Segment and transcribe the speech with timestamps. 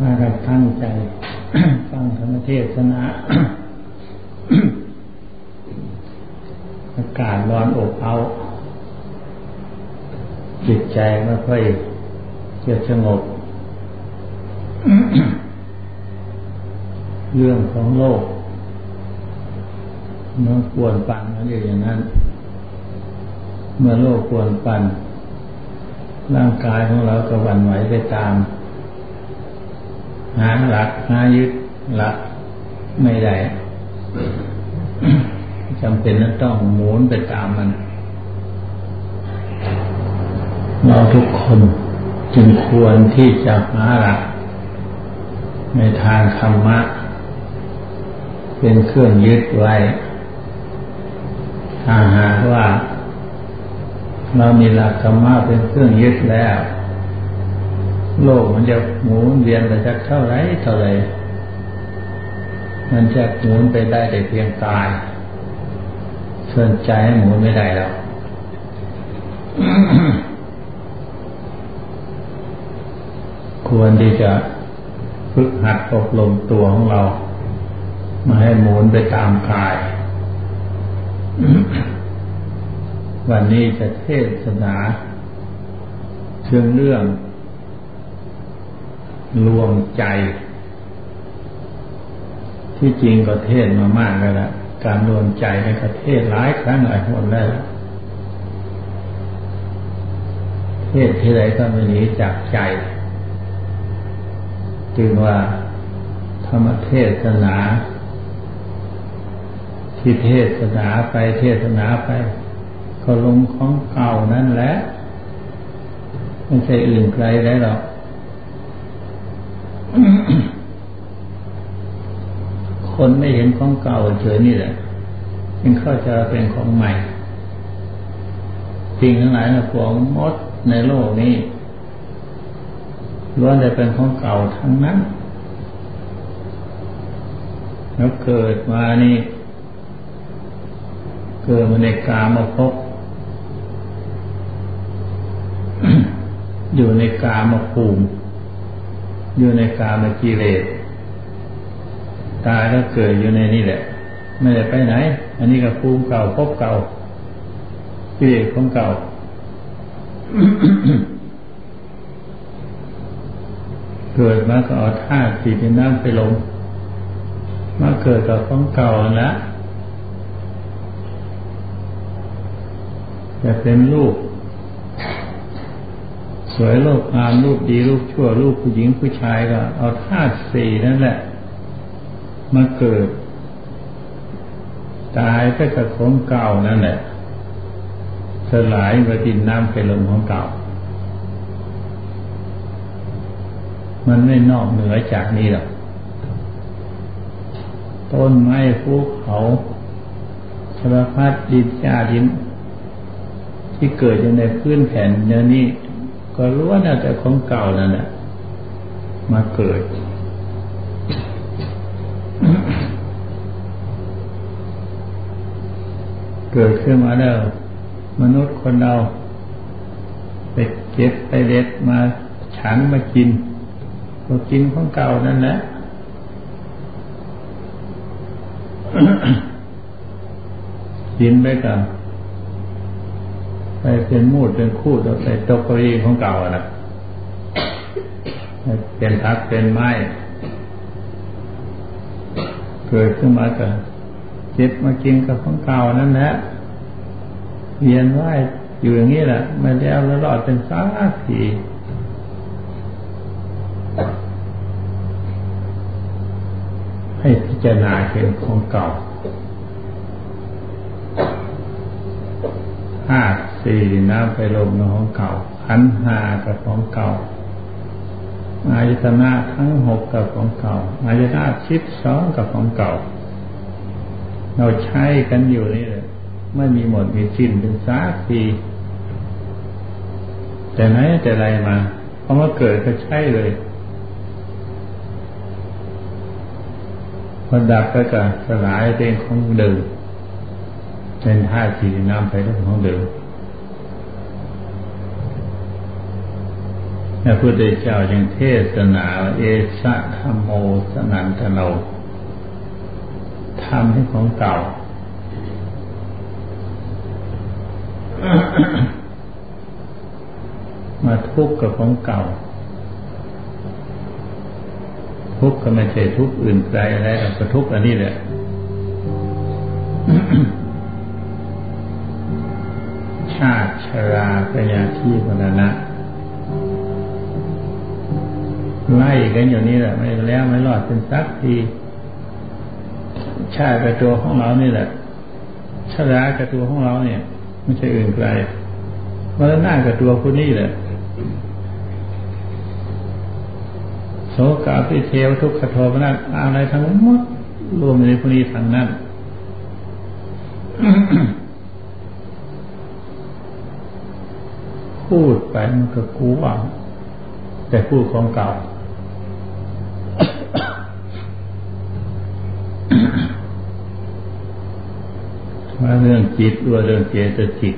[0.00, 0.84] มากันตั้งใจ
[1.90, 3.02] ฟังธรรมเทศนา
[6.96, 8.12] อากาศร้อนอบเอา
[10.66, 11.60] จิตใจไม่ค่อย
[12.66, 13.20] จะสงบ
[17.36, 18.20] เรื่องของโลก
[20.44, 21.98] มันควรปั่นมันอยู่อย่างนั้น
[23.78, 24.82] เมื่อโลกควรปั่น
[26.34, 28.34] ร่างกายของเราก็หวั่นไหวไปตาม
[30.40, 31.50] หาหลักหายึด
[31.96, 32.16] หลัก
[33.02, 33.36] ไม่ได้
[35.82, 37.68] จำเป็นต้องหมุนไปตามมัน
[40.86, 41.60] เราทุกคน
[42.34, 44.20] จึงควรที่จะหาหลัก
[45.76, 46.78] ในทางธรรมะ
[48.60, 49.74] เป็นเครื่องยึดไว้
[51.84, 52.66] ถ้าหากว่า
[54.36, 56.56] เรามีหลักธรรมะเป็นเครื่องยึดแล้ว
[58.24, 60.86] โลกมันจะหมุนเวียนไปสักเท่าไรเท่าไร
[62.92, 64.88] มันจะหมุนไปได้แต่เพียงกาย
[66.52, 67.92] ส่วนใจหมุนไม่ได้แล้ว
[73.68, 74.30] ควรที่จะ
[75.32, 77.02] ฝึกหัดอบรมตัวของเรา
[78.26, 79.76] มาให้หมุนไปตามกาย
[83.30, 84.06] วันนี้จะเท
[84.44, 84.74] ศนา
[86.46, 87.02] เชิงเรื่อง
[89.46, 90.04] รวมใจ
[92.76, 94.50] ที่จริงก็เทศมามากแล้วละ
[94.84, 97.46] การรวมใจในประเทศหลายครั้งหลายคนแล้ว
[100.88, 102.58] เทศที่ไรก็ไม่หนีจากใจ
[104.96, 105.36] จึงว่า
[106.46, 106.90] ธรรมเท
[107.22, 107.56] ศนา
[109.98, 112.10] ที่เทศนาไปเทศนาไป
[113.02, 114.72] ก็ลงของเก่านั่นแหละ
[116.46, 117.80] ไม่ใช่อื่นไกลได้หรอก
[122.94, 124.72] คนไม่เห็นของเก่าเฉยนี่แหละ
[125.62, 126.90] ยังเข้าใจเป็นของใหม่
[129.00, 130.34] สิ่งทั้งหลายนะพวงมด
[130.68, 131.34] ในโลกนี้
[133.38, 134.98] ล้วนแต่เป็นของเก่าทั้งนั้น
[137.96, 139.16] แล้วเกิดมานี่
[141.44, 142.72] เกิดมาในกามาพบ
[146.76, 148.02] อยู่ในกามาภูมิ
[149.38, 150.62] อยู่ในกามกิเลส
[152.46, 153.80] ตายแล้วเกิดอยู่ในนี่แหละ
[154.40, 154.94] ไม่ได้ไปไหน
[155.38, 156.72] อันนี้ก็ภูมิเก่าพบเก่า
[158.18, 158.88] กิเลสของเก่า
[164.16, 166.32] เกิดมาก็เอาธาตุสีเป็นน้ำไปลง
[167.80, 169.34] มาเกิดกับของเก่าแล้ว
[173.42, 174.14] จะเป็นลูก
[176.66, 181.16] วยโลกงามลูกดีลูกชั่วลูกผู้หญิงผู้ชายก็ เอาธาตุสี่นั่นแหละ
[182.54, 183.06] มาเกิด
[185.18, 186.98] ตายก็กับของเก่านั่นแหละ
[188.50, 190.42] สลายไปดินน้ำไปลมของเก่า
[194.08, 195.66] มันไม่นอกเหนือจากนี้หรอก
[198.12, 199.36] ต้นไม้ภูเขา
[200.78, 202.24] สารพัดดินจาดิน
[203.76, 205.64] ที่เกิดอยู่ในพื้นแผ่นเนื้อนี้
[206.42, 208.06] ก็รู้ว่าน่าจะของเก่านั่นแหละ
[209.32, 209.80] มาเกิด
[216.52, 217.36] เกิดขึ้นมาแล้ว
[218.20, 218.92] มนุษย์คนเรา
[220.52, 220.56] ไป
[220.92, 221.98] เก็บไปเล็ดมา
[222.58, 223.28] ฉันมากิน
[224.26, 225.56] ก็กินของเก่านั่นแหละ
[231.18, 231.80] กินไปกัน
[233.80, 236.64] ไปเป็นมูดเป็นคู่ตัวไปตกกรีของเก่านะ
[238.98, 239.90] เป็นพักเป็นไม้
[242.88, 243.66] เกิดขึ้นมาก็
[244.54, 246.30] เจ็บมากินกับของเก่านั่นแหละ
[247.82, 248.38] เวียนว่าย
[248.82, 250.80] อยู่อย่างนี้แหละไม่แล้วแล้วรอดเป็นสา
[251.26, 251.40] ที
[257.20, 258.86] ให้พิจารณาเห็นของเก่า
[263.10, 263.22] ห้า
[263.62, 265.32] สี่น้ำไปลมของเก่า
[265.64, 267.10] ขันหากับของเก่า
[268.72, 270.76] อายตนะทั้งหกกับของเก่า
[271.06, 272.92] อายตนะชิดสองกับของเก่า
[274.56, 276.04] เราใช้กันอยู่นี่เลย
[276.56, 277.98] ไม่มีหมดมีสิ้นเป็นสา
[278.28, 278.42] ที
[280.74, 281.76] แต่ไหนแต่ไรมา
[282.22, 283.50] เพราะว่าเกิดก็ใช่เลย
[287.46, 289.78] พอดับก็จะสลายเป็นของเดิม
[291.20, 293.00] เป็นท่าทีน้ำไปเรื่องของเดิม
[297.19, 298.40] พ ระพุทธเจ้ายังเท
[298.74, 299.06] ศนา
[299.38, 299.42] เอ
[299.80, 300.50] สะธรรมโม
[300.92, 301.60] สนันทโน
[303.64, 304.54] ทำให้ของเก่า
[311.04, 312.20] มาทุกข์กับของเก่า
[315.38, 318.14] ทุกข์ก็ไม่ใช่ทุกข์อื่นไกลอะไรก็ทุกข์อันนี้แหละ
[323.34, 325.68] ชาติชราพยาที่พรณะ
[328.96, 331.54] ไล่กันอยู่นี่แหละไม่แล้วไม่รอดเป็นสักที
[333.56, 334.86] ชาติกระตัวของเรานี่แหละ
[335.92, 337.20] ชรากระตัวของเราเนี่ย
[337.62, 338.26] ไม่ใช่อื่นไกล
[339.38, 340.70] มรณะกระตัวคนนี้แหละ
[344.30, 347.20] โสกาพิเทวทุกขโทมนัสอะไรทั้งหมด
[347.80, 348.88] รวมในคนนี้ทั้งนั้น
[355.06, 356.54] พูดไปมันก็กูว่า
[357.68, 358.48] แต่พูดของเก่า
[365.90, 367.76] ว่าเรื่องจิตว่าเรื่องเจตจิต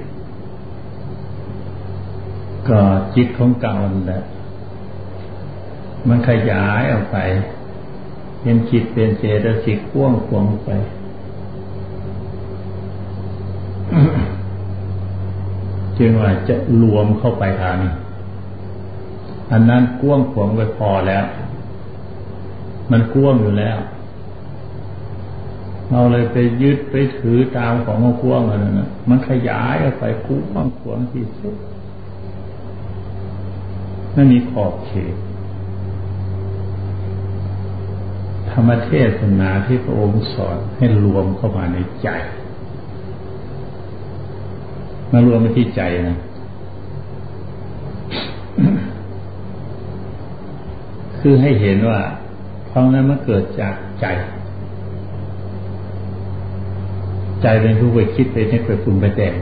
[2.68, 2.80] ก็
[3.14, 3.76] จิตของเก่า
[4.06, 4.22] แหละ
[6.08, 7.16] มันขยายออกไป
[8.40, 10.70] เป็นจิตเป็นเจตสิกพ่วงขวงไป
[15.98, 17.76] จึงว่าจะรวมเข้าไปทาง
[19.52, 21.24] อันนั้นก้วงขวงไปพอแล้ว
[22.90, 23.78] มันก้วงอยู่แล้ว
[25.92, 31.56] เราเลยไปยึดไปถือตามของมันกว้างอะไรนะมันขยายออกไปคุ้มขวางที่สุด
[34.14, 35.14] ไม่มีขอบเขต
[38.50, 42.08] ธรรมเทศนาที่พระองค์สอนให้รวมเข้ามาในใจ
[45.12, 46.18] มารวมไปที่ใจนะ
[51.20, 52.00] คือให้เห็นว่า
[52.66, 54.06] เพราะนั้นมันเกิดจากใจ
[57.42, 59.34] ใจเป็นผู้ไปคิดไปนึกไปปรุงไปแต่ง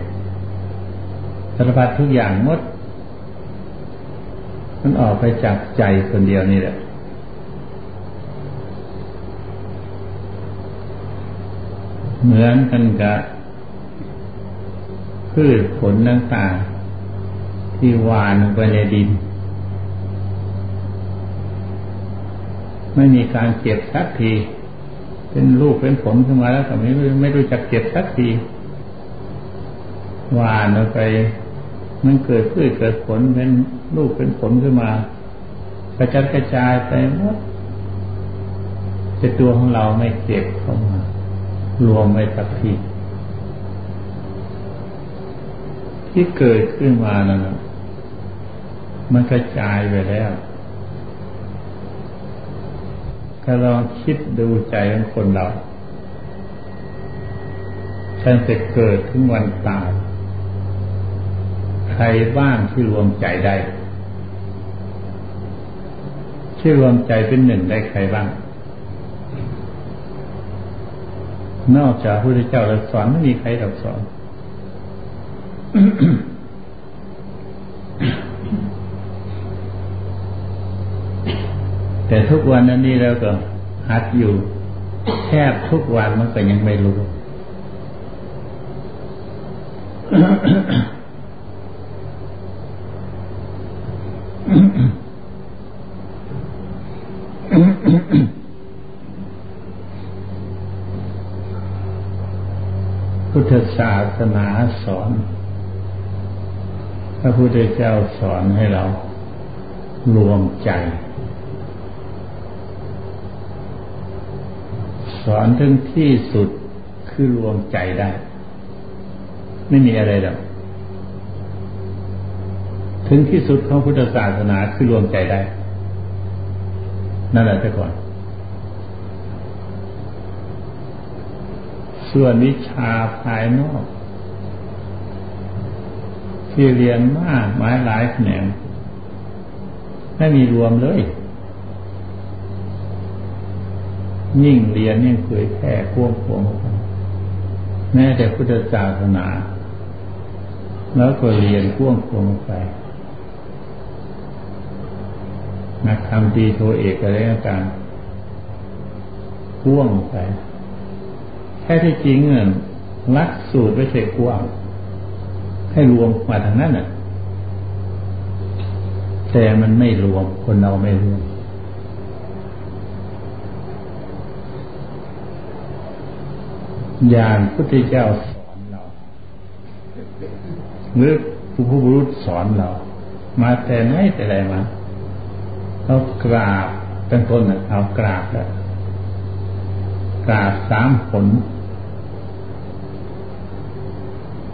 [1.57, 2.61] สารพัดทุกอย่างหมด
[4.81, 6.77] มันออกไปจากใจคนเดียวนี่แหละ
[12.25, 13.19] เหมือนกันกับ
[15.33, 19.09] พืชผลต่างๆที่หวานลงไปในดิน
[22.95, 24.33] ไม่มีการเก็บสักที
[25.31, 26.91] เป็นลูกเป็นผลขึ้นมาแล้วแต่ไม่
[27.21, 28.29] ไม่รู้จักเก็บสักที
[30.33, 31.01] หวานออกไป
[32.05, 33.49] มันเกิดพืชเกิดผลเป็น
[33.97, 34.91] ลูกเป็นผลขึ้นมา
[35.97, 37.37] กระจัดกระจายไปหมด
[39.19, 40.99] แต่ตัวของเราไม่เก็บเข้ามา
[41.87, 42.73] รวมไว้สักที
[46.11, 47.39] ที่เกิดขึ้นมาแล้ว
[49.13, 50.31] มันกระจายไปแล้ว
[53.53, 55.47] ถ้าลองคิดดูใจของคนเรา
[58.23, 59.89] ฉันจะเกิดถึงวันตาย
[61.93, 62.05] ใคร
[62.39, 63.55] บ้างที่รวมใจได้
[66.59, 68.29] ที่รวมใจเป็นหนึ่งได้ใครบ้าง
[71.77, 74.01] นอกจากพระพุทธเจ้าเราสอนไม่มีใครเราสอน
[82.11, 83.31] แต่ทุกวันนั้นนี่เราก็
[83.91, 84.33] หัดอยู่
[85.27, 86.99] แทบทุกวันมันก็ยังไม่รู้
[103.31, 104.47] พุทธศาสนา
[104.85, 105.11] สอน
[107.21, 108.85] พระพุทธเจ้าสอนให้เรา
[110.17, 110.71] รวมใจ
[115.25, 116.49] สอนถึงที่สุด
[117.11, 118.11] คือรวมใจได้
[119.69, 120.37] ไม่มีอะไรหรอก
[123.09, 125.41] ถึงที่สุดของพุทธศาสนาคือรวมใจได้
[127.35, 127.93] นั่นแหละแต่ก่อน
[132.11, 133.83] ส่วนวิชาภายนอก
[136.53, 138.45] ที่เรียนมากหมายหลายแขนง
[140.17, 141.01] ไม่มีรวมเลย
[144.45, 146.43] ยิ่งเรียนยิ่งเผยแพร่ควงควง
[147.95, 149.27] แม้แต่พุทธศาสนา
[150.97, 152.51] แล้วก็เรียนควงควงไป
[155.87, 157.17] นักทำดีโทเอกอะไร
[157.49, 157.63] ต่าง
[159.61, 160.17] พ่วงไป
[161.61, 162.49] แค่ที่จริงเงิน
[163.17, 164.43] ลักสูตรไม่ใช่กว้าง
[165.73, 166.87] ให้รวมมาทางนั้นน่ะ
[169.33, 171.21] แต่มันไม่รวมคนเราไม่รวม
[177.11, 178.83] อย่างพุทธเจ้าสอนเรา
[180.97, 181.15] หรือ
[181.53, 182.71] ผู้ผู้รู้สอนเรา
[183.43, 184.61] มาแต่ไหนแต่ไรมา
[185.85, 186.67] เขากราบ
[187.09, 188.49] เป็นต้นเอากราบแล้ว
[190.27, 191.27] กราบสามผล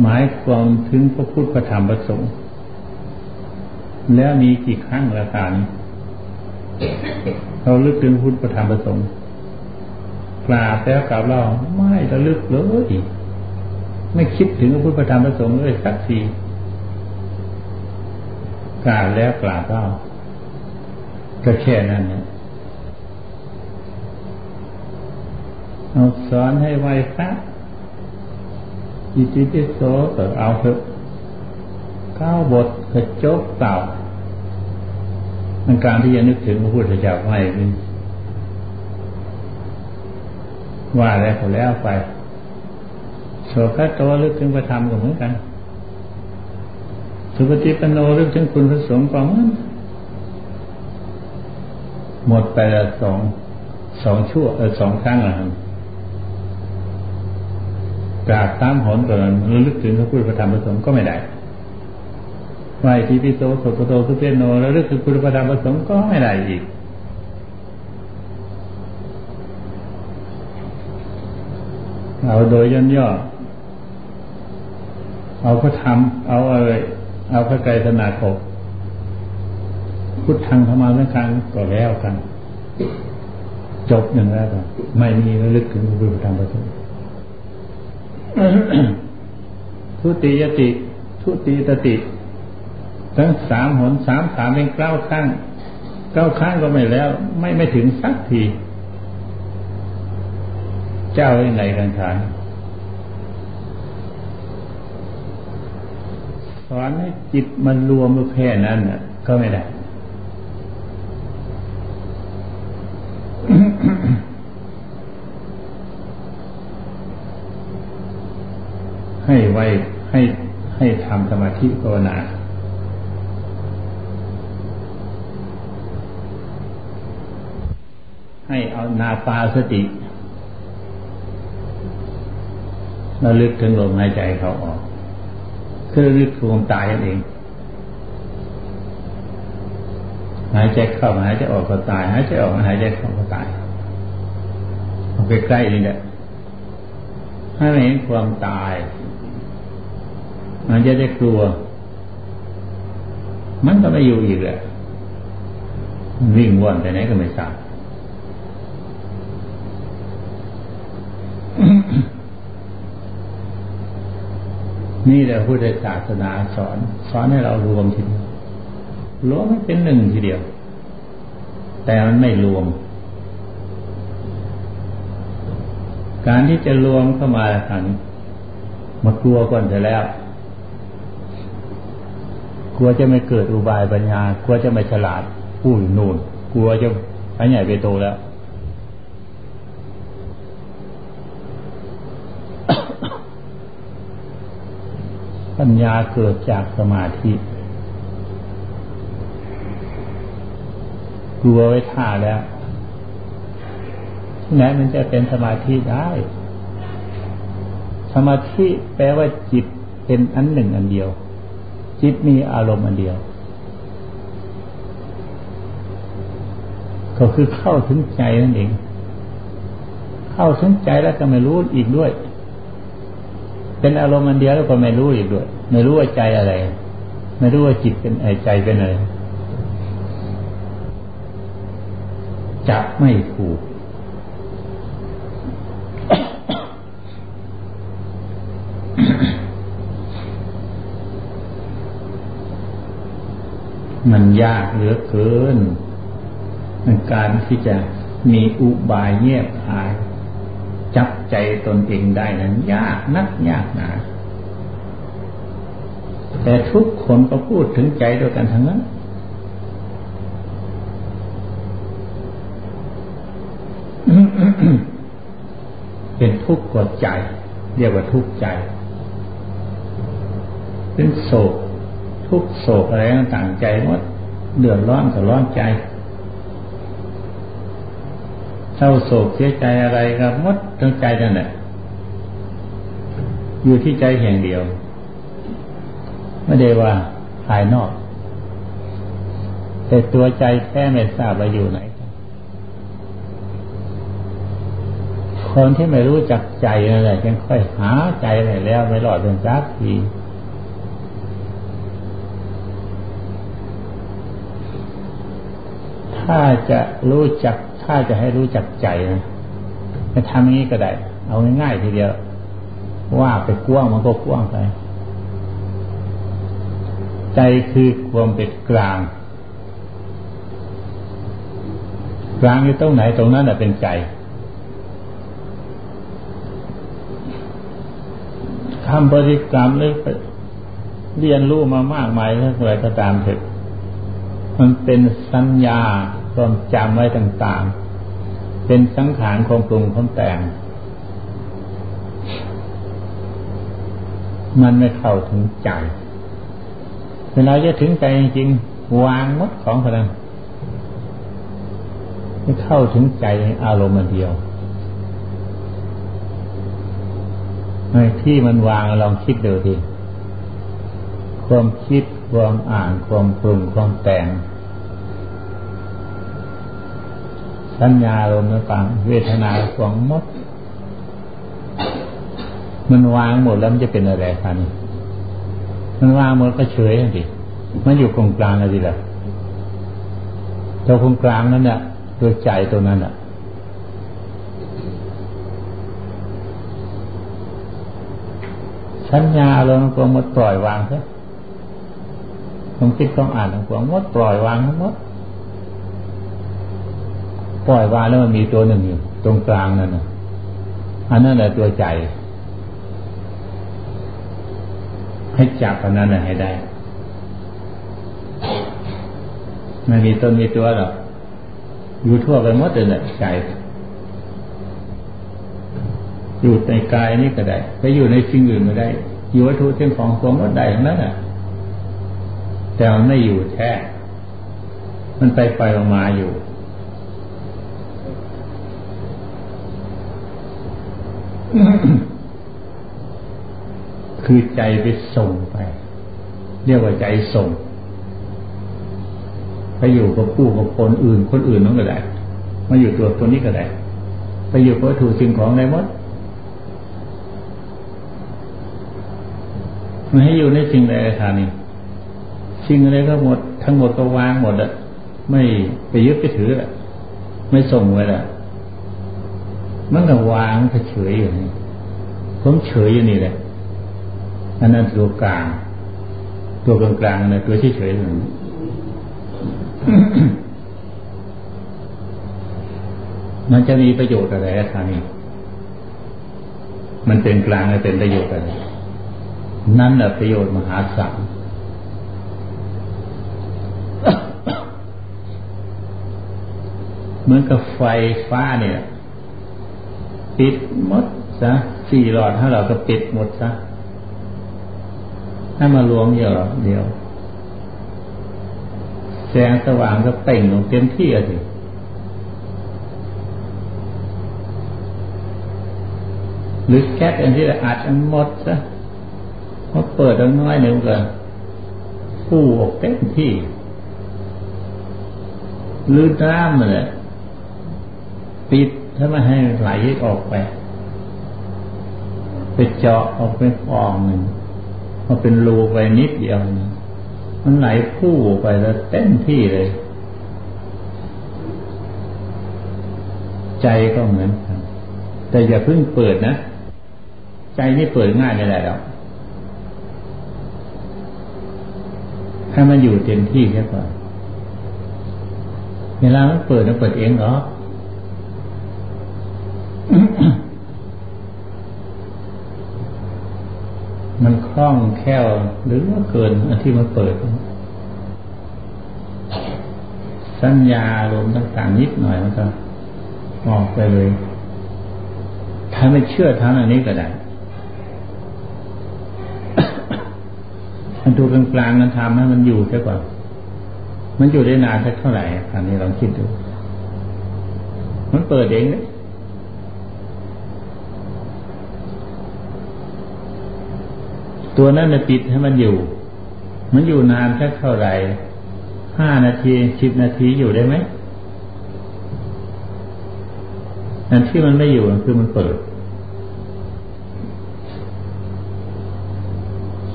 [0.00, 2.30] หมายความถึงพระพุทธพระธรรมพระสงฆ์
[4.16, 5.52] แล้วมีกี่ครั้งละกัน
[7.62, 9.04] เราลึกถึงพุทธพระธรรมพระสงฆ์
[10.48, 11.40] กราบแล้วกราบเรา
[11.76, 12.90] ไม่ระลึกเลย
[14.14, 16.18] ไม่คิดถึงพระพุทธธรรมพระสงฆ์เลยสักที
[18.84, 19.84] กราบแล้วกราบเล่า
[21.44, 22.24] ก็แค่นั้นนะ
[25.92, 27.28] เอาสอนให้ไวพระ
[29.14, 29.80] อิติปิโส
[30.16, 30.78] ก็เอาเถอะ
[32.18, 33.74] ก้าวบทกระจบเต่า
[35.64, 37.68] ในการที่จะนึกถึงพระพุทธเจ้าไม่เป็น
[41.00, 41.88] ว่าแล้วก็แล้วไป
[43.48, 45.32] โสกโตลึกถึงพระธรรมก็เหมือนกัน
[47.34, 49.46] สุปฏิปโนลึกถึงคุณพระสงฆ์ก็เหมือน
[52.28, 53.18] หมดไปละสอง
[54.04, 55.50] สองชั่วเออสองครั้งละครับ
[58.28, 59.18] กราบตามหนก่อน
[59.66, 61.16] ลึกถึงพระพุทธพระธรรมพระสงฆ์ก็ไม่ได้
[62.80, 66.62] ไหวทีพิโสโสปโตสุเปโนระลึกถึงพุทธพระธรรมพระสงฆ์ก็ไม่ได้อีก
[72.28, 73.08] เอาโดยย่นย่อ
[75.42, 76.70] เอาพระธรรม เอาอะไร
[77.30, 78.36] เอาพระไกรสนาคบ
[80.24, 82.14] พุทธังธรรมาสังคังก็แล้วกัน
[83.90, 84.64] จบอย่างแล้วกัน
[84.98, 86.70] ไม่มีระลึกถึงพระพุทธธรรมพระสงฆ์
[90.00, 90.68] ทุติยติ
[91.22, 91.94] ทุติตติ
[93.16, 95.26] ทั้งสามหนสามสามเป็นเก้าข้าง
[96.14, 97.08] เก้าข้างก็ไม่แล้ว
[97.40, 98.42] ไม่ไม่ถึงสักที
[101.20, 102.16] เจ้าในกันฐาน
[106.68, 109.62] สอนให้จิตมันรวมแค่นั้นน่ะ ก็ไม่ได้
[119.26, 119.64] ให้ไว้
[120.10, 120.20] ให้
[120.76, 122.16] ให้ทำสมาธิภาวนา
[128.48, 129.82] ให้เอานาปาสติ
[133.24, 134.78] ระลึกถึงลมหายใจเขาออก
[135.90, 137.18] คือระลึกถึงตายนั่นเอง
[140.56, 143.46] หายใจเข้าหายใจออกก็ตาย หายใจออกหายใจเข้าก็ตาย
[145.12, 145.98] เอาไปใกล้นี่แหละ
[147.56, 148.74] ให้เห็นความตาย
[150.68, 151.40] มันจะได้กลัว
[153.66, 154.58] มันก็ไม่อยู่อีกแหละ
[156.36, 157.52] วิ่งว่อนแต่ไหนก็ไม่ทราบ
[165.10, 166.76] นี่แหละพุทธศาสนาสอน
[167.10, 168.24] สอนให้เรารวมทีเดียว
[169.30, 170.40] รวมไม่เป็นหนึ่งทีเดียว
[171.86, 172.64] แต่มันไม่รวม
[176.26, 177.84] การที่จะรวมเข้ามาขัน
[179.04, 180.02] มากลัวก่อนจะแล้ว
[182.76, 185.22] กลัวจะไม่เกิดอุบายปัญญากลัวจะไม่ฉลาด
[185.60, 186.16] ผู้นูน
[186.52, 186.88] กลัวจะ
[187.34, 188.16] ไปใหญ่ไปโตแล้ว
[195.58, 197.32] ปัญญาเกิดจากสมาธิ
[201.42, 202.40] กลัวไว้ท่าแล้ว
[204.42, 206.08] ที่ไหนมันจะเป็นสมาธิได้
[208.14, 209.64] สมาธิแปลว่าจิต
[210.06, 211.08] เป็นอันหนึ่งอันเดียว
[212.02, 213.16] จิตมีอารมณ์อันเดียว
[217.18, 218.70] ก็คือเข้าถึงใจนั่นเอง
[220.32, 222.10] เข้าถึงใจแล้วก็ไม่รู้อีกด้วย
[223.80, 226.52] เป็นอารมณ์อันเดียวแล้วก็ไม่รู้อีกด้วย ไม่รู้ว่าใจอะไร
[227.38, 228.92] ไม่รู้ว่าจิตเป็นไอใจเป็นอะไร
[232.68, 233.58] จะไม่ถูก
[244.12, 245.56] มันยากเหลือเกิน
[246.84, 247.76] ในการที่จะ
[248.32, 249.90] มีอุบายเงียบหาย
[251.30, 253.88] ใจตนเองได้นั้น ยากนักยากหนา
[256.42, 258.80] แต่ทุกคนก็พูดถึงใจด้วยกันทั้งนั้น
[266.16, 267.08] เป็นทุกข์กดใจ
[267.76, 268.46] เรียกว่าทุกข์ใจ
[270.94, 271.52] เป็นโศก
[272.28, 273.02] ทุกโศกอะไร
[273.34, 274.00] ต่างใจหมด
[274.58, 275.62] เดือดร้อนก็ร้อนใจ
[278.80, 281.48] เศร้าโศกเสียใจอะไรก็มดทั้งใจนั่นแหละ
[283.64, 284.60] อยู่ที่ใจแห่งเดียว
[286.44, 286.92] ไม่ได้ว่า
[287.46, 287.90] ภายนอก
[289.86, 291.78] แต่ตัวใจแท้ไม่ทราบว่าอยู่ไหน
[295.52, 299.92] คนที่ไม่รู้จักใจนั่นแหละยังค่อยหาใจไปแล้วไม่รอดเป็นสักที
[306.18, 306.38] ถ้า
[306.70, 306.80] จะ
[307.10, 307.56] รู้จัก
[307.90, 309.22] ถ้าจะให้รู้จักใจนะ
[310.14, 310.90] จะทำอย่างนี้ก็ได้
[311.28, 312.10] เอาง่ายๆทีเดียว
[313.20, 314.56] ว่าไปกว้างมันก็กว้างไป
[317.34, 317.40] ใจ
[317.72, 318.98] คือความเป็นกลาง
[322.42, 323.86] กลางอยู่ตรงไหนตรงนั้นแหละเป็นใจ
[328.86, 329.92] ทำบริกรรมเลย
[331.20, 333.40] เรียนรู้มามากมายเท่าไรก็ตามเถอะ
[334.58, 335.00] มันเป็น
[335.32, 335.80] สัญญา
[336.40, 340.38] ความจำไว้ต่างๆ เป็นสังขารของปรุงของแต่ง
[344.62, 345.70] มันไม่เข้าถึงใจ
[347.34, 348.48] เวลาจะถึงใจจริง
[349.04, 350.06] วางมดของพลัง
[352.42, 353.26] ไม่เข้าถึงใจ
[353.64, 354.30] อารมณ์เดียว
[357.92, 359.74] ในที่มันวางลองคิดดูดิ
[361.46, 364.26] ความคิดความอ่านความปรุงความแต่ง
[367.80, 370.22] สัญญาลมต่างเวทนาความมด
[372.90, 374.56] มันวางหมดแล้วมันจะเป็นอะไรกัน
[376.00, 377.22] มันวางหมดก็เฉยสิ
[377.86, 378.96] มันอยู่ตรงกลางอะไรล่ะ
[380.86, 381.78] ตัวตรงกลางนั้นเนี่ย
[382.20, 383.12] ตัวใจตัวนั้นอะ
[389.10, 391.02] สัญญาเราตัวหมดปล่อยวางซะ
[392.78, 394.94] ผมคิดต้องอ่านของหมดปล่อยวางทั้งหมด
[397.68, 400.04] ปล่อยวางแล้วมันมีตัวหนึ่งอยู่ตรงกลางนั่นนะ
[401.10, 401.84] อันนั้นแหละตัวใจ
[405.34, 406.50] ให้จับอันนั้นให้ได้
[409.86, 410.92] ไม่มีต้นมีตัวหรอก
[412.04, 413.26] อยู่ทั่วไปหมดเลยแหละใจ
[416.42, 418.88] อยู่ในกายนี่ก็ได้ไปอยู่ในสิ่งอื่นไม่ได้
[419.32, 421.14] อยู่วัตถุเช่นของความวัดใดทั้งนั้นอะ
[422.76, 423.70] แต่มันไม่อยู่แท้
[425.18, 426.30] มันไปไปออกมาอยู่
[434.24, 435.56] คือใจไปส่งไป
[436.66, 437.48] เรียกว่าใจส่ง
[439.78, 441.98] ไปอยู่กับผู้กับคนอื่น คนอื่นนั่นก็ได้
[442.68, 443.64] มาอยู่ตัวตัวนี้ก็ได้
[444.50, 445.84] ไปอยู่กับวัตถุสิ่งของในมด
[450.12, 451.48] มันให้อยู่ในสิ่งใดฐานนี้
[452.66, 454.70] สิ่งอะไรก็หมด ทั้งหมดก็วางหมดอะ
[455.30, 455.42] ไม่
[455.90, 456.68] ไปยึดไปถืออะ
[457.50, 458.20] ไม่ส่งไว้ละ
[459.92, 460.56] มันก็วาง
[460.90, 461.50] เฉยอยู่นี่
[462.42, 463.34] ผมเฉยอยู่นี่แหละ
[464.60, 465.44] อันนั้นตัวกลาง
[466.64, 468.08] ตัวกลางกลางนะตัวเฉยเฉยอยู่
[473.52, 475.00] มันจะมีประโยชน์อะไรทางนี้
[477.08, 478.50] มันเป็นกลางและเป็นประโยชน์อะไร
[479.78, 481.16] นั่นแหละประโยชน์มหาศาล
[487.24, 487.82] เหมือนกับไฟ
[488.28, 488.78] ฟ้าเนี่ย
[490.38, 490.54] ปิด
[490.86, 491.04] หมด
[491.40, 491.52] ซะ
[491.90, 493.50] สี่หลอดถ้าเราก็ปิดหมดซะ
[495.56, 496.32] ให้มารวมเดียว
[496.64, 496.84] เดียว
[499.30, 501.36] แสงสว่างก็เป่งลงเต็มที่อะสิ
[506.66, 508.54] หรือแก๊สอันที่อัดอันหมดซะ
[509.70, 510.96] พอเปิดตั้งน้อยหนึ่งก็
[512.26, 513.32] ผู้ออกเต็มที่
[515.94, 516.86] ลือน้ำเลย
[518.50, 519.70] ปิด ถ้าไม่ให้ไหล
[520.04, 520.34] ออกไป
[522.54, 524.20] ไปเจาะออกไปฟองหนึ่ง
[525.06, 526.38] มาเป็นรูไปนิดเดียว
[527.44, 529.68] มันไหลพู่ไปแล้วเต็มที่เลย
[533.62, 534.58] ใจก็เหมือนกัน
[535.30, 536.34] แต่อย่าเพิ่งเปิดนะ
[537.56, 538.80] ใจนี่เปิดง่ายไม่ได้หรอก
[542.52, 543.88] ให้มันอยู่เต็มที่แค่ก่อน
[546.00, 547.34] เวลามันเปิดมันเปิดเองเหรอ
[554.24, 555.26] มันคล่องแคล่ว
[555.66, 557.14] หรือว่าเกินอันที่มันเปิด
[560.42, 562.44] สัญญาลมต่างๆนิดหน่อยมันก็
[563.48, 564.08] ออกไปเลย
[565.74, 567.08] ถ้าไม่เชื่อทางอันนี้ก็ได้
[571.02, 572.98] มันดูกลางๆกันทำให้มันอยู่แค่ก่อน
[574.20, 576.24] มันอยู่ได้นานสักเท่าไหร่อันนี้ลองคิดดู
[578.12, 578.82] มันเปิดเองเลย
[584.58, 585.76] ตัวนั้นจะปิดให้มันอยู่
[586.74, 587.92] มันอยู่นานสักเท่าไหร่
[588.98, 590.74] ห้านาทีสิบนาทีอยู่ได้ไหม
[594.10, 595.56] อันที่มันไม่อยู่คือมันเปิด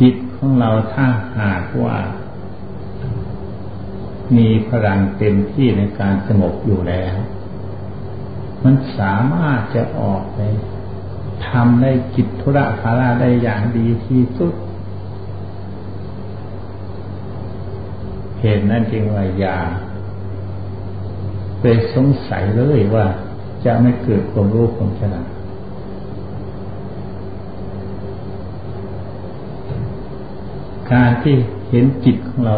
[0.00, 1.06] จิตของเราถ้า
[1.38, 1.96] หากว่า
[4.36, 7.14] มีพลังเต็มที่ในการสงบอยู่แล้ว
[8.64, 10.40] มันสามารถจะออกไป
[11.48, 14.54] ทำได้กิจธุระภาระได้อย่างดีที่สุด
[18.40, 19.56] เหตุนั้นจึงว่าอย่า
[21.60, 23.06] ไปสงสัยเลยว่า
[23.64, 25.28] จะไม่เกิดความรู้ความฉลาด
[30.92, 31.36] การที่
[31.68, 32.54] เห็นจิตของเรา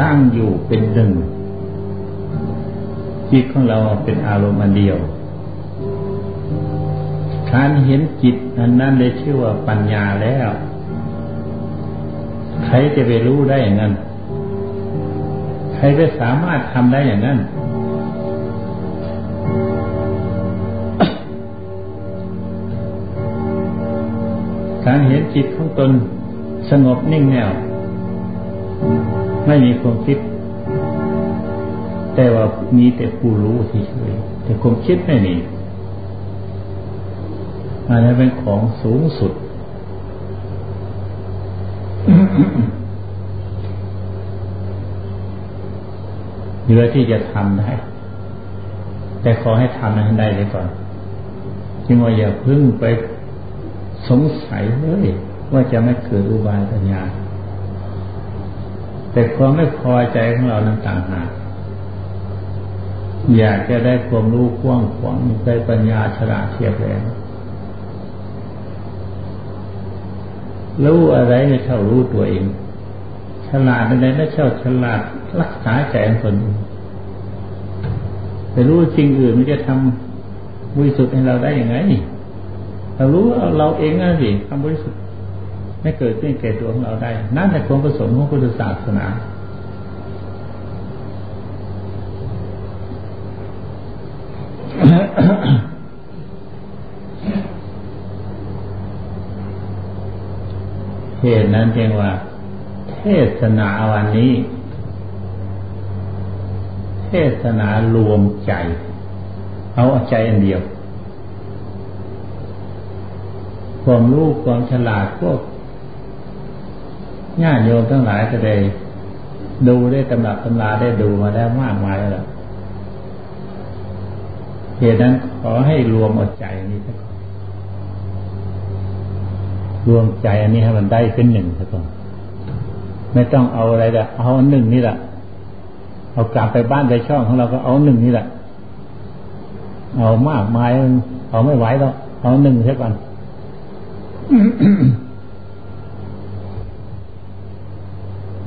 [0.00, 1.12] ตั้งอยู่เป็นหนึ่ง
[3.32, 4.98] จิตของเราเป็นอารมณ์อันเดียว
[7.54, 10.48] การเห็นจิตอันนั้นเลยชื่อว่าปัญญาแล้ว
[12.64, 13.92] ใครจะไปรู้ได้อย่างนั้น
[15.74, 17.38] ใครจะสามารถทำได้อย่างนั้น
[24.86, 25.90] การเห็นจิตของตน
[26.70, 27.50] สงบนิ่งแน่ว
[29.46, 30.18] ไม่มีความคิด
[32.14, 32.44] แต่ว่า
[32.78, 35.34] มีแต่ผู้รู้เฉยๆแต่ความคิดไม่มี
[37.88, 39.32] อันนี้เป็นของสูงสุด
[46.64, 47.70] เหลือที่จะทำได้
[49.22, 50.68] แต่ขอให้ทำให้ได้เลยก่อน
[51.86, 52.84] จึงว่าอย่าพึ่งไป
[54.08, 55.06] สงสัยเลย
[55.52, 57.02] ว่าจะไม่เกิดอุบายปัญญา
[59.12, 61.30] แต่ความไม่พอใจของเรานั้นต่างหาก
[63.38, 67.02] อยากจะได้ความรู้กว้างขวางได้ปัญญาฉลาดเทียบแรง
[70.84, 72.44] รู้อะไรไม่เท่ารู้ตัวเอง
[73.48, 75.00] ฉลาดอะไรไม่เท่าฉลาด
[75.40, 76.56] รักษาใจคนอื่น
[78.52, 81.76] แต่รู้จริงอื่นมันจะทำบริสุทธิ์ให้เราได้ยังไง
[82.96, 83.24] เรารู้
[83.58, 84.98] เราเองนะสิทำบริสุทธิ์
[85.82, 89.06] ไม่เกิดขึ้นแก่ตัวของเราได้ นั่นแต่ความประสงค์ของพุทธศาสนา
[101.22, 102.10] เหตุนั้นเพียงว่า
[102.92, 103.02] เท
[103.40, 104.32] ศนาวันนี้
[107.06, 108.52] เทศนารวมใจ
[109.74, 110.60] เอาใจอันเดียว
[113.84, 115.38] ความรู้ความฉลาดพวก
[117.42, 118.54] ญาติโยมทั้งหลายก็ได้
[119.68, 122.26] ดูได้ตำรับตำราได้ดูมาแล้มากมายแล้ว
[124.78, 127.07] เหตุนั้นขอให้รวมเอาใจนี้สัก
[129.88, 131.84] รวมใจอันนี้ให้มันได้เป็นหนึ่งซะก่อน
[133.14, 134.96] ไม่ต้องเอาอะไรละเอาหนึ่งนี่แหละ
[136.12, 138.26] เอากลับไปบ้านไปช่องของเราก็เอาหนึ่งนี่แหละ
[139.98, 140.70] เอามากมาย
[141.30, 142.92] เอาไม่ไหวแล้วเอาหนึ่งใช่ก่อน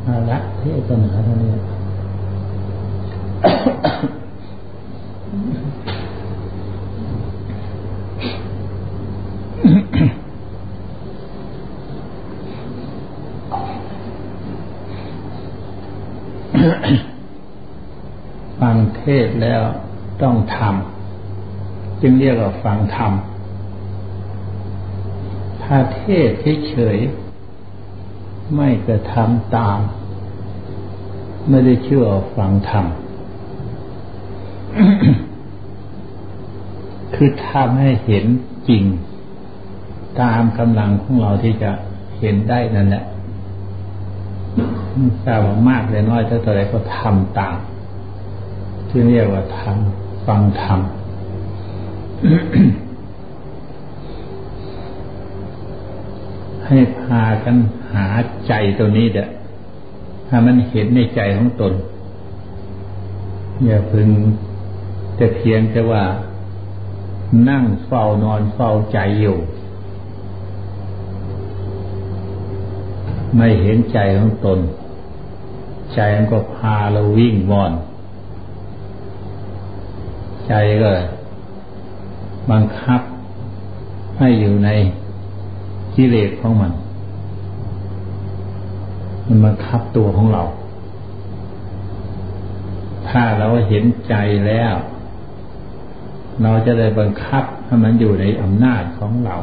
[0.06, 1.52] อาละเทศนาเท่านี้
[18.60, 19.62] ฟังเท ศแล้ว
[20.22, 23.12] ต้องทำจึงเรียกว่าฟังธรรม
[25.64, 26.30] ถ้าเทศ
[26.70, 29.80] เฉยๆไม่กระทำตาม
[31.50, 32.86] ไม่ได้เชื่อฟังธรรม
[37.16, 38.26] คือทำให้เห็น
[38.70, 38.84] จริง
[40.22, 41.72] ตามกำลังของเราที่จะ
[42.20, 43.04] เห็นได้นั่นแหละ
[45.24, 47.58] ทราบว่ามากหรือน้อยเท่าไรก็ทำตาม
[48.94, 50.80] ที่เรียกว่าทำฟังธรรม
[56.66, 57.56] ให้พากัน
[57.92, 58.08] หา
[58.48, 59.28] ใจตัวนี้เด้อ
[60.28, 61.74] ถ้ามันเห็นในใจของตน
[63.66, 64.10] อย่าพึง
[65.16, 66.04] แต่เพียงแต่ว่า
[67.50, 69.38] นั่งเฝ้านอนเฝ้าใจอยู่
[73.36, 74.60] ไม่เห็นใจของตน
[75.94, 77.72] ใจมันก็พาเราวิ่งวอน
[80.54, 80.92] ใจก็
[82.52, 83.02] บังคับ
[84.18, 84.70] ให้อยู่ใน
[85.96, 86.72] กิเลสของมัน
[89.28, 90.44] มันมาคับตัวของเรา
[93.08, 94.16] ถ้าเราเห็นใจ
[94.48, 94.74] แล้ว
[96.42, 99.38] เราจะได้บังคับให้มันอยู่ในอำนาจของเรา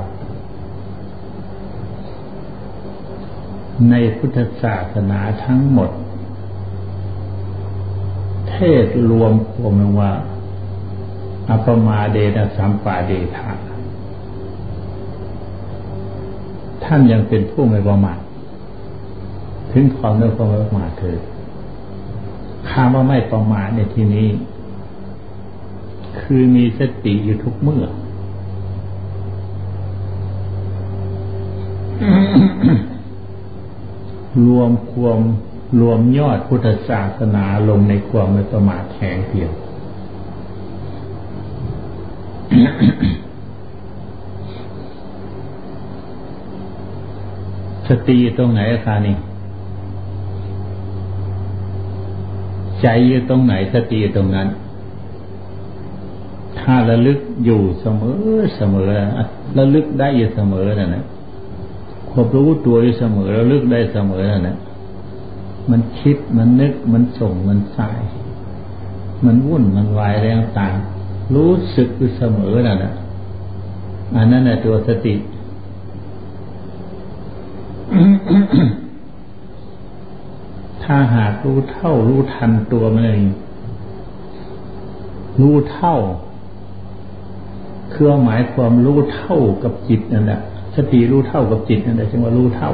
[3.90, 5.90] ในพุทธศาสนาทั้งหมด
[8.50, 10.12] เทศรวมความว่า
[11.48, 13.50] อัปมาเดนะสัมปาเดธา
[16.84, 18.18] ท่านยังเป็นผู้ไม่ประมาท
[19.72, 21.20] ถึงความไม่ประมาทเถิด
[22.70, 24.28] คำว่าไม่ประมาทในที่นี้
[26.20, 27.84] คือมีสติอยู่ทุกเมื่อ
[34.46, 35.20] รวมความ
[35.80, 39.52] รวมยอดพุทธศาสนาลงในความไม่ประมาทแห่งเดียว
[47.88, 49.16] สติตรงไหนอาคานี่
[52.82, 54.48] ใจอยู่ตรงไหนสติตรงนั้น
[56.58, 58.16] ถ้าระลึกอยู่เสมอ
[58.56, 58.92] เสมอ
[59.58, 61.04] ระลึกได้อยู่เสมอนั่นนะ
[62.10, 64.56] ควบรู้ตัวอยู่เสมอระลึกได้เสมอนั่นนะ
[65.70, 68.00] มันคิดมันนึกมันส่งมันสาย
[69.24, 70.26] มันวุ่นมันวายแร
[70.58, 70.74] ต่าง
[71.34, 72.94] รู้สึกอยู่เสมอนั่นนะ
[74.16, 75.14] อันนั้นแหละตัวสติ
[80.82, 83.24] ถ้าหากรู้เท่ารู้ทันตัวมันเอง
[85.40, 85.96] รู้เท่า
[87.92, 90.40] คือหมายความรู้เท่ากับจิตนั่นแหละ
[90.76, 92.72] สติรู้เท่ากับจิตนั่นแหละจึงว่ารู้เท่า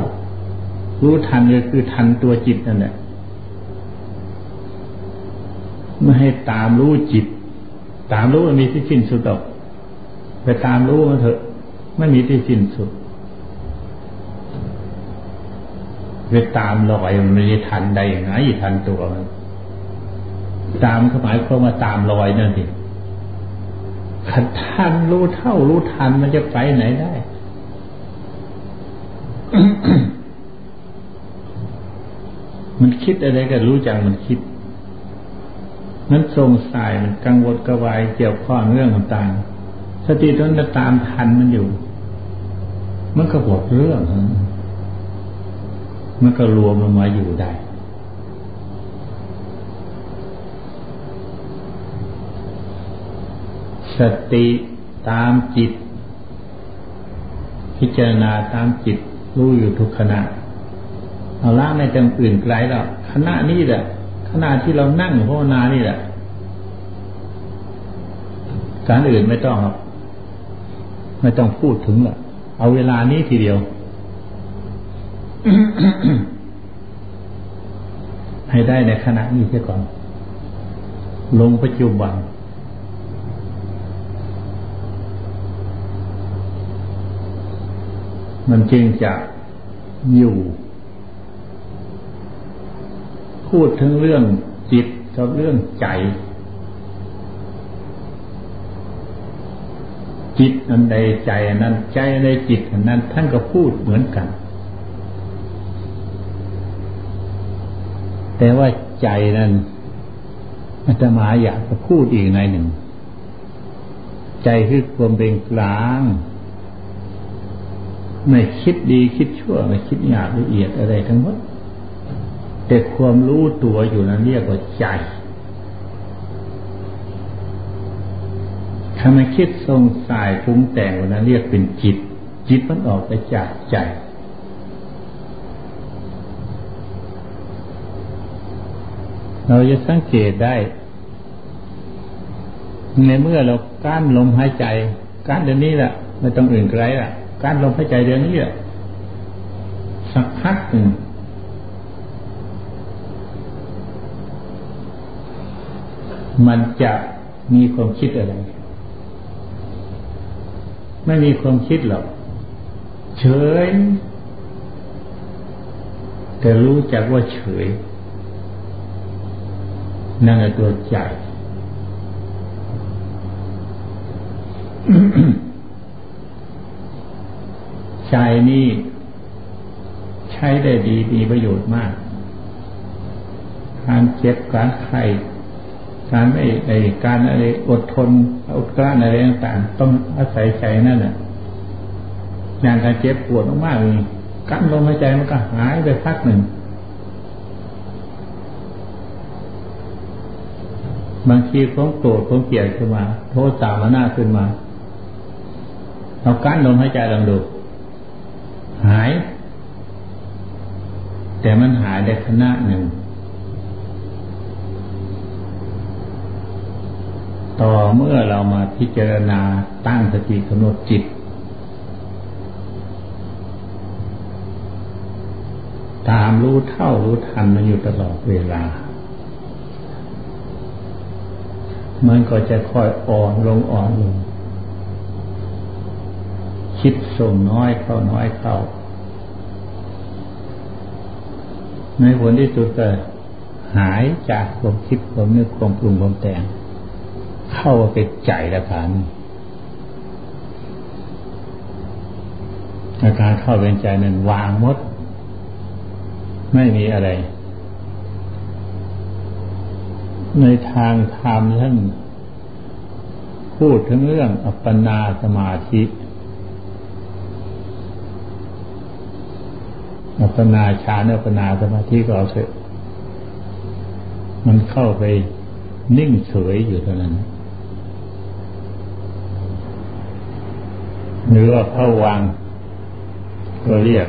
[1.03, 2.95] รู้ทันก็คือทันตัวจิตนั่นแหละ
[6.03, 7.25] ไม่ให้ตามรู้จิต
[8.13, 9.41] ตามรู้มันมีที่สิ้นสุดหรอก
[10.45, 11.39] ไปตามรู้มันเถอะ
[11.99, 12.91] ไม่มีที่สิ้นสุด
[16.31, 19.25] ไปตามรอยมันไม่ทันได้ยังไงทันตัวมัน
[20.85, 22.65] ตามขหมายความว่าตามรอยนั่นสิ
[24.31, 27.13] ขันทันรู้เท่ารู้ทันมันจะไปไหนได้
[32.81, 34.39] มันคิดอะไรก็รู้จักมันคิด
[36.11, 39.31] มันทรงสายมันกังวลกระวายเกี่ยวข้องเรื่องต่าง
[40.07, 41.67] สติตนจะตามทันมันอยู่
[43.17, 44.01] มันก็หมดเรื่อง
[46.23, 47.51] มันก็รวมลงมาอยู่ได้
[53.99, 54.01] ส
[54.33, 54.47] ติ
[55.11, 55.71] ตามจิต
[57.79, 58.99] พิจารณาตามจิต
[59.37, 60.21] รู้อยู่ทุกขณะ
[61.39, 63.83] เอาละไม่ต้องอื่นไกลแล้วขณะนี้แหละ
[64.37, 65.99] ขณะที่เรานั่งภาวนานี่แหละ
[68.89, 69.75] การอื่นไม่ต้องครับ
[71.23, 72.17] ไม่ต้องพูดถึงละ
[72.59, 73.57] เอาเวลานี้ทีเดียว
[78.51, 79.81] ให้ได้ในขณะนี้เสียก่อน
[81.41, 82.15] ลงปัจจุบัน
[88.51, 89.13] มันจึงจะ
[90.17, 90.37] อยู่
[93.59, 94.25] พูดถึงเรื่อง
[94.73, 94.87] จิต
[95.17, 95.87] กับเรื่องใจ
[100.39, 104.27] จิตอันใดใจอันนั้น ใจอันจิตอันนั้น ท่านก็พูดเหมือนกัน
[108.39, 108.69] แต่ว่า
[109.03, 109.51] ใจนั้น
[110.87, 112.67] อาตมาอยากจะพูดอีกในหนึ่ง
[114.45, 116.03] ใจคือความเป็นกลาง
[118.29, 121.37] ไม่คิดดีคิดชั่วไม่คิดหยาบละเอียดอะไรทั้งหมด
[122.67, 124.87] แต่ความรู้ตัวอยู่นั้นเรียกว่าใจ
[128.99, 131.97] ถ้ามันคิดทรงสายปรุงแต่งวันนั้นเรียกเป็นจิต
[132.49, 133.77] จิตมันออกไปจากใจ
[139.49, 140.55] เราจะสังเกตได้
[143.07, 144.67] ในเมื่อเราก้านลมหายใจ
[145.29, 147.11] ก้านเดี๋ยวนี้แหละไม่ต้องอื่นไกลละ
[147.43, 148.53] ก้านลมหายใจเดี๋ยวนี้แหละ
[150.13, 150.87] สักพักหนึ่ง
[156.47, 156.93] มันจะ
[157.55, 158.35] มีความคิดอะไร
[161.07, 162.05] ไม่มีความคิดหรอก
[163.19, 163.25] เฉ
[163.65, 163.67] ย
[166.41, 167.67] แต่รู้จักว่าเฉย
[170.27, 170.97] นั่นแหละตัวใจ
[178.09, 178.15] ใจ
[178.51, 178.67] นี่
[180.33, 181.93] ใช้ได้ดีมีประโยชน์มาก
[183.87, 185.03] การเจ็บการไข้
[186.15, 186.71] การไม่ไอ
[187.05, 188.09] การอะไรอดทน
[188.57, 191.15] อดกลั้นอะไรต่างๆต้องอาศัยใจนั่นแหละ
[192.65, 193.93] งานการเจ็บปวดมากๆเลย
[194.51, 196.41] กั้นลมหายใจมันก็หายไปสักหนึ่ง
[201.29, 204.45] บางทีความโกรธความเกลียดขึ้นมา โทษสามาหน้าขึ้นมา
[206.23, 207.39] เอากั้นลมหายใจลองดู
[208.89, 209.11] หาย
[211.41, 212.83] แต่มันหายได้ขณะหนึ่ง
[217.63, 219.41] ต่อเมื่อเรามาพิจารณา
[219.87, 221.03] ตั้งสติกำหนดจิต
[226.11, 228.63] ตามรู้เท่ารู้ทันมันอยู่ตลอดเวลา
[232.09, 234.15] มันก็จะค่อยอ่อนลงอ่อนลง
[236.81, 238.57] คิดส่งน้อยเข้าน้อยเข้า
[242.01, 242.89] ในผลที่สุดก็
[243.77, 246.43] หายจากความคิดความนึกความปรุงความแต่ง
[247.55, 248.91] เข้าไปใจละฐาน
[253.03, 254.77] อาการเข้าเป็นใจนั้นวางมด
[256.55, 257.09] ไม่มีอะไร
[260.41, 261.77] ในทางธรรมท่าน
[263.57, 265.83] พูดถึงเรื่องอัปปนาสมาธิ
[270.21, 272.51] อัปปนาฌานอัปปนาสมาธิก็เอาเถอะ
[274.47, 275.05] มันเข้าไป
[275.99, 277.15] นิ่งเฉยอยู่เท่านั้น
[281.31, 282.21] หรือว่าเข้าวาง
[283.67, 284.09] ก็เรียก